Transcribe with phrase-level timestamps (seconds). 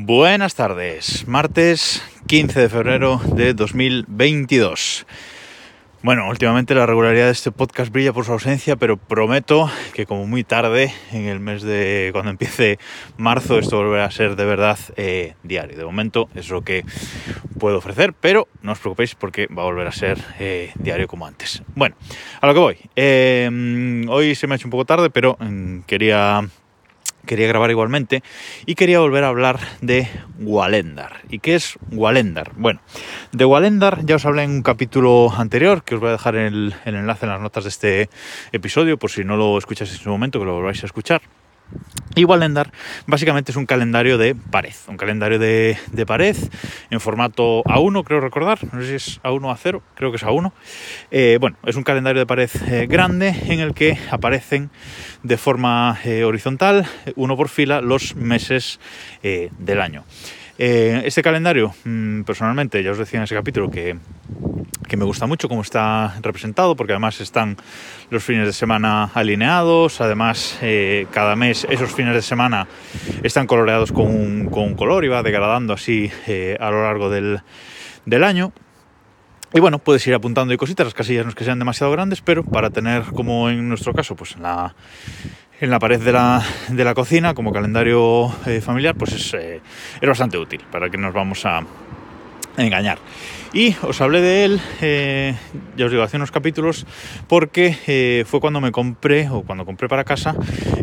[0.00, 5.04] Buenas tardes, martes 15 de febrero de 2022.
[6.04, 10.24] Bueno, últimamente la regularidad de este podcast brilla por su ausencia, pero prometo que como
[10.24, 12.78] muy tarde, en el mes de cuando empiece
[13.16, 15.76] marzo, esto volverá a ser de verdad eh, diario.
[15.76, 16.84] De momento es lo que
[17.58, 21.26] puedo ofrecer, pero no os preocupéis porque va a volver a ser eh, diario como
[21.26, 21.60] antes.
[21.74, 21.96] Bueno,
[22.40, 22.76] a lo que voy.
[22.94, 26.48] Eh, hoy se me ha hecho un poco tarde, pero mm, quería
[27.28, 28.22] quería grabar igualmente
[28.66, 30.08] y quería volver a hablar de
[30.40, 31.20] Walendar.
[31.28, 32.52] ¿Y qué es Walendar?
[32.56, 32.80] Bueno,
[33.30, 36.74] de Walendar ya os hablé en un capítulo anterior, que os voy a dejar el,
[36.84, 38.10] el enlace en las notas de este
[38.50, 41.20] episodio, por si no lo escucháis en su momento, que lo volváis a escuchar.
[42.18, 42.72] Y Walendar
[43.06, 46.36] básicamente es un calendario de pared, un calendario de, pared
[46.90, 50.24] en formato A1, creo recordar, no sé si es A1 o A0, creo que es
[50.24, 50.50] A1.
[51.12, 54.70] Eh, bueno, es un calendario de pared eh, grande en el que aparecen
[55.22, 58.80] de forma eh, horizontal, uno por fila, los meses
[59.22, 60.02] del año.
[60.58, 63.96] Eh, este calendario, mmm, personalmente, ya os decía en ese capítulo que
[64.88, 67.56] que me gusta mucho cómo está representado, porque además están
[68.10, 72.66] los fines de semana alineados, además eh, cada mes esos fines de semana
[73.22, 77.10] están coloreados con un, con un color y va degradando así eh, a lo largo
[77.10, 77.40] del,
[78.06, 78.52] del año.
[79.52, 82.20] Y bueno, puedes ir apuntando y cositas, las casillas no es que sean demasiado grandes,
[82.20, 84.74] pero para tener, como en nuestro caso, pues en la,
[85.60, 89.60] en la pared de la, de la cocina, como calendario eh, familiar, pues es, eh,
[90.00, 91.62] es bastante útil para que nos vamos a
[92.56, 92.98] engañar.
[93.52, 95.34] Y os hablé de él, eh,
[95.76, 96.86] ya os digo, hace unos capítulos,
[97.28, 100.34] porque eh, fue cuando me compré, o cuando compré para casa,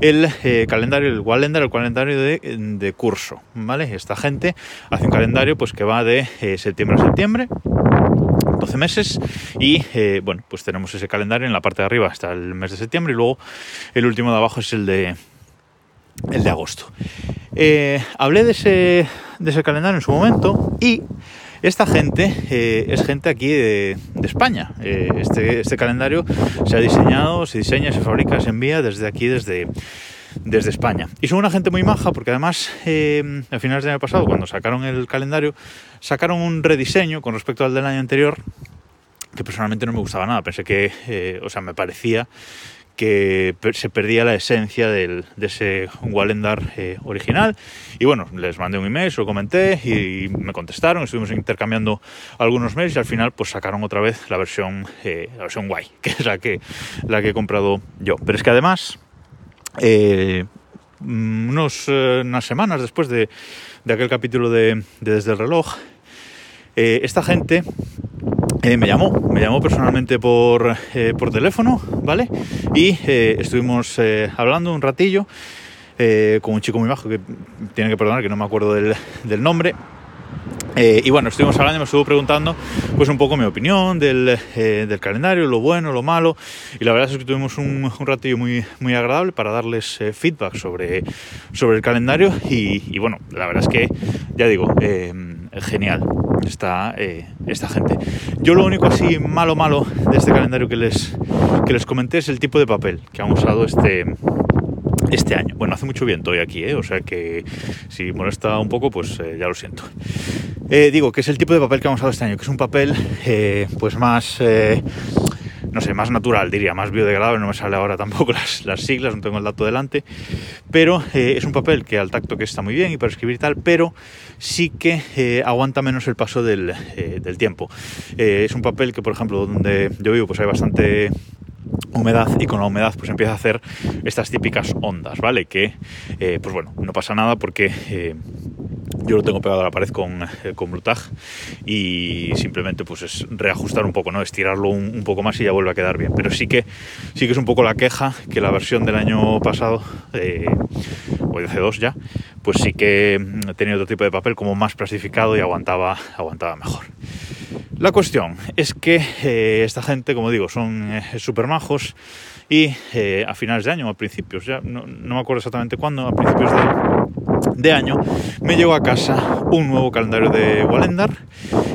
[0.01, 3.93] el eh, calendario, el Walender, el calendario de, de, curso, ¿vale?
[3.93, 4.55] Esta gente
[4.89, 7.47] hace un calendario pues que va de septiembre a septiembre,
[8.65, 9.19] 12 meses
[9.59, 12.71] y eh, bueno pues tenemos ese calendario en la parte de arriba hasta el mes
[12.71, 13.37] de septiembre y luego
[13.93, 15.15] el último de abajo es el de
[16.31, 16.91] el de agosto
[17.55, 19.07] eh, hablé de ese,
[19.39, 21.01] de ese calendario en su momento y
[21.61, 24.73] esta gente eh, es gente aquí de, España.
[24.81, 26.25] Este, este, calendario
[26.67, 29.67] se ha diseñado, se diseña, se fabrica, se envía desde aquí, desde,
[30.45, 31.09] desde España.
[31.19, 34.47] Y son una gente muy maja porque además eh, a finales del año pasado, cuando
[34.47, 35.53] sacaron el calendario,
[35.99, 38.37] sacaron un rediseño con respecto al del año anterior
[39.35, 40.41] que personalmente no me gustaba nada.
[40.41, 42.27] Pensé que, eh, o sea, me parecía
[42.95, 47.55] que se perdía la esencia del, de ese Walendar eh, original.
[47.99, 52.01] Y bueno, les mandé un email, se lo comenté y me contestaron, estuvimos intercambiando
[52.37, 55.87] algunos mails y al final pues sacaron otra vez la versión, eh, la versión guay,
[56.01, 56.59] que es la que,
[57.07, 58.15] la que he comprado yo.
[58.25, 58.99] Pero es que además,
[59.79, 60.45] eh,
[61.01, 63.29] unos, eh, unas semanas después de,
[63.83, 65.75] de aquel capítulo de, de Desde el reloj,
[66.75, 67.63] eh, esta gente
[68.63, 70.75] me llamó, me llamó personalmente por,
[71.19, 72.27] por teléfono, ¿vale?
[72.73, 73.99] Y estuvimos
[74.37, 75.27] hablando un ratillo
[76.41, 77.19] con un chico muy bajo que
[77.75, 79.75] tiene que perdonar que no me acuerdo del, del nombre.
[80.75, 82.55] Eh, y bueno, estuvimos hablando y me estuvo preguntando
[82.97, 86.35] pues un poco mi opinión del, eh, del calendario, lo bueno, lo malo.
[86.79, 90.13] Y la verdad es que tuvimos un, un ratillo muy, muy agradable para darles eh,
[90.13, 91.03] feedback sobre,
[91.53, 92.33] sobre el calendario.
[92.49, 93.87] Y, y, bueno, la verdad es que,
[94.35, 95.13] ya digo, eh,
[95.61, 96.03] genial
[96.45, 97.97] esta, eh, esta gente.
[98.41, 101.15] Yo lo único así malo, malo de este calendario que les,
[101.65, 104.05] que les comenté es el tipo de papel que han usado este,
[105.11, 105.55] este año.
[105.55, 106.75] Bueno, hace mucho viento hoy aquí, ¿eh?
[106.75, 107.43] o sea que
[107.89, 109.83] si molesta un poco, pues eh, ya lo siento.
[110.69, 112.49] Eh, digo que es el tipo de papel que hemos usado este año, que es
[112.49, 112.95] un papel
[113.79, 114.39] pues más,
[115.71, 119.15] no sé, más natural, diría, más biodegradable, no me sale ahora tampoco las, las siglas,
[119.15, 120.03] no tengo el dato delante,
[120.71, 123.39] pero es un papel que al tacto que está muy bien y para escribir y
[123.39, 123.93] tal, pero
[124.39, 127.69] sí que aguanta menos el paso del, del tiempo.
[128.17, 131.11] es un papel que, por ejemplo, donde yo vivo, pues hay bastante
[131.93, 133.61] humedad y con la humedad pues empieza a hacer
[134.03, 135.45] estas típicas ondas, ¿vale?
[135.45, 135.73] Que,
[136.19, 138.15] eh, pues bueno, no pasa nada porque eh,
[139.05, 140.71] yo lo tengo pegado a la pared con, eh, con
[141.65, 144.21] y simplemente pues es reajustar un poco, ¿no?
[144.21, 146.13] Estirarlo un, poco más y ya vuelve a quedar bien.
[146.15, 146.65] Pero sí que,
[147.13, 149.83] sí que es un poco la queja que la versión del año pasado,
[150.13, 150.45] eh,
[151.19, 151.95] o de C2 ya,
[152.41, 156.55] pues sí que mm, tenía otro tipo de papel como más plastificado y aguantaba, aguantaba
[156.55, 156.85] mejor.
[157.77, 161.95] La cuestión es que eh, esta gente, como digo, son eh, majos
[162.49, 166.07] y eh, a finales de año, a principios, ya no, no, me acuerdo exactamente cuándo,
[166.07, 166.57] a principios de,
[167.55, 167.95] de, año,
[168.41, 171.11] me llegó a casa un nuevo calendario de Walendar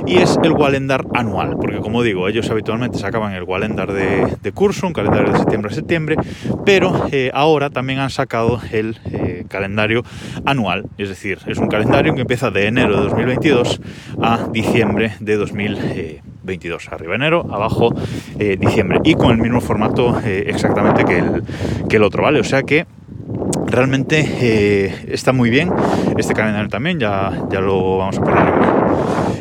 [0.07, 4.53] y es el Walendar anual, porque como digo, ellos habitualmente sacaban el Walendar de, de
[4.53, 6.17] curso, un calendario de septiembre a septiembre,
[6.65, 10.03] pero eh, ahora también han sacado el eh, calendario
[10.45, 13.81] anual, es decir, es un calendario que empieza de enero de 2022
[14.23, 17.95] a diciembre de 2022, arriba enero, abajo
[18.39, 21.43] eh, diciembre, y con el mismo formato eh, exactamente que el,
[21.89, 22.41] que el otro, ¿vale?
[22.41, 22.87] O sea que
[23.71, 25.71] realmente eh, está muy bien.
[26.19, 28.55] Este calendario también, ya, ya lo vamos a poner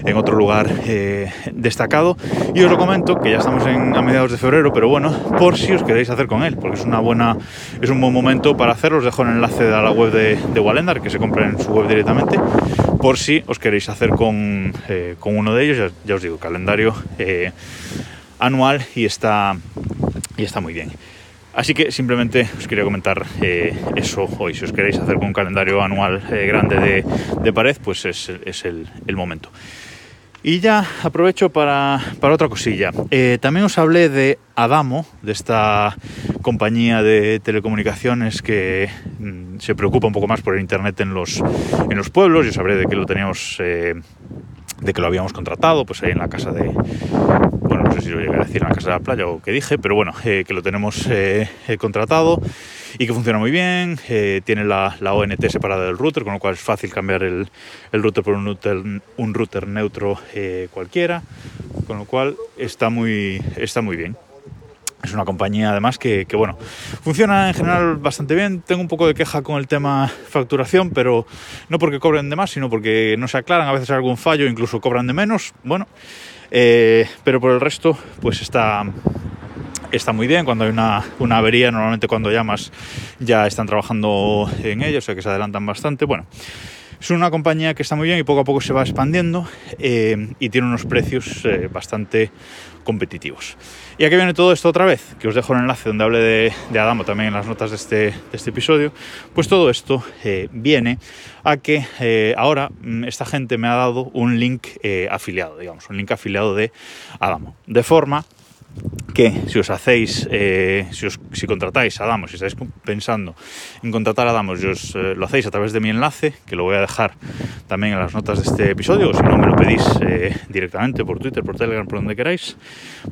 [0.06, 2.16] en, otro lugar eh, destacado.
[2.54, 5.58] Y os lo comento que ya estamos en, a mediados de febrero, pero bueno, por
[5.58, 7.38] si os queréis hacer con él, porque es una buena,
[7.81, 9.00] es un buen momento para hacerlo.
[9.00, 11.72] Os dejo el enlace a la web de, de Walendar, que se compra en su
[11.72, 12.40] web directamente,
[13.02, 15.78] por si os queréis hacer con, eh, con uno de ellos.
[15.78, 16.94] Ya, ya os digo, calendario
[18.40, 19.58] anual y está,
[20.38, 20.92] y está muy bien.
[21.54, 24.54] Así que simplemente os quería comentar eh, eso hoy.
[24.54, 27.04] Si os queréis hacer con un calendario anual eh, grande
[27.42, 28.30] de, pared, pues es,
[28.66, 29.50] el, momento.
[30.44, 32.92] Y ya aprovecho para, otra cosilla.
[33.10, 35.98] Eh, también os hablé de Adamo, de esta
[36.44, 41.42] compañía de telecomunicaciones que mm, se preocupa un poco más por el Internet en los,
[41.90, 42.45] en los pueblos.
[42.45, 46.30] Yo sabré de que lo teníamos, de que lo habíamos contratado, pues ahí en la
[46.30, 46.72] casa de,
[47.90, 49.52] no sé si lo llegué a decir en la casa de la playa o que
[49.52, 52.40] dije, pero bueno, eh, que lo tenemos eh, eh, contratado
[53.00, 54.00] y que funciona muy bien,
[54.44, 57.50] tiene la, ONT separada del router, con lo cual es fácil cambiar el,
[57.92, 58.78] router por un router,
[59.18, 60.20] un router neutro
[60.72, 61.22] cualquiera,
[61.86, 64.16] con lo cual está muy, está muy bien.
[65.04, 66.57] Es una compañía además que, bueno,
[67.01, 68.62] funciona en general bastante bien.
[68.62, 71.25] Tengo un poco de queja con el tema facturación, pero
[71.69, 74.46] no porque cobren de más, sino porque no se aclaran, a veces hay algún fallo,
[74.46, 75.54] incluso cobran de menos.
[75.63, 75.88] Bueno,
[76.51, 78.84] eh, pero por el resto, pues está,
[79.92, 80.44] está muy bien.
[80.44, 82.72] Cuando hay una, una, avería, normalmente cuando llamas
[83.19, 86.04] ya están trabajando en ello, o sea que se adelantan bastante.
[86.04, 86.25] Bueno,
[87.00, 89.48] es una compañía que está muy bien y poco a poco se va expandiendo
[89.78, 92.31] eh, y tiene unos precios eh, bastante
[92.84, 93.57] competitivos.
[93.98, 95.16] ¿Y a qué viene todo esto otra vez?
[95.19, 98.13] Que os dejo el enlace donde hable de, Adamo también en las notas de este,
[98.34, 98.92] este episodio.
[99.34, 101.00] Pues todo esto eh, viene
[101.44, 104.68] a que ahora mm, esta gente me ha dado un link
[105.10, 106.72] afiliado, digamos, un link afiliado de
[107.19, 107.56] Adamo.
[107.68, 108.25] De forma
[109.13, 112.56] que si os hacéis, eh, si, os, si, contratáis a Damos, si estáis
[112.86, 113.36] pensando
[113.83, 116.63] en contratar a Damos os eh, lo hacéis a través de mi enlace, que lo
[116.63, 117.13] voy a dejar
[117.68, 121.04] también en las notas de este episodio, o si no me lo pedís eh, directamente
[121.04, 122.56] por Twitter, por Telegram, por donde queráis,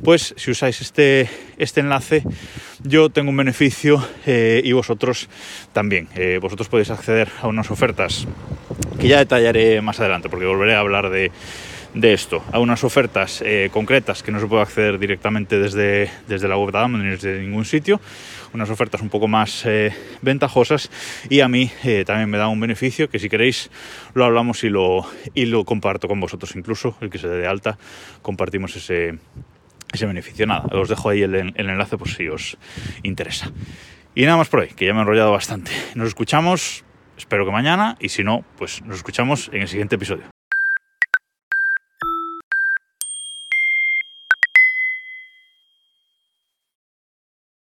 [0.02, 1.28] pues si usáis este,
[1.58, 2.22] este enlace,
[2.82, 5.28] yo tengo un beneficio y vosotros
[5.72, 6.08] también.
[6.40, 8.26] vosotros podéis acceder a unas ofertas
[9.00, 11.32] que ya detallaré más adelante, porque volveré a hablar de
[11.94, 16.48] de esto, a unas ofertas eh, concretas que no se puede acceder directamente desde, desde
[16.48, 18.00] la web de Amazon ni desde ningún sitio,
[18.52, 20.90] unas ofertas un poco más eh, ventajosas
[21.28, 23.70] y a mí eh, también me da un beneficio que si queréis
[24.14, 27.46] lo hablamos y lo, y lo comparto con vosotros incluso, el que se dé de
[27.46, 27.78] alta,
[28.22, 29.18] compartimos ese,
[29.92, 30.46] ese beneficio.
[30.46, 32.58] Nada, os dejo ahí el, el enlace por si os
[33.02, 33.50] interesa.
[34.14, 35.70] Y nada más por hoy, que ya me he enrollado bastante.
[35.94, 36.84] Nos escuchamos,
[37.16, 40.37] espero que mañana, y si no, pues nos escuchamos en el siguiente episodio.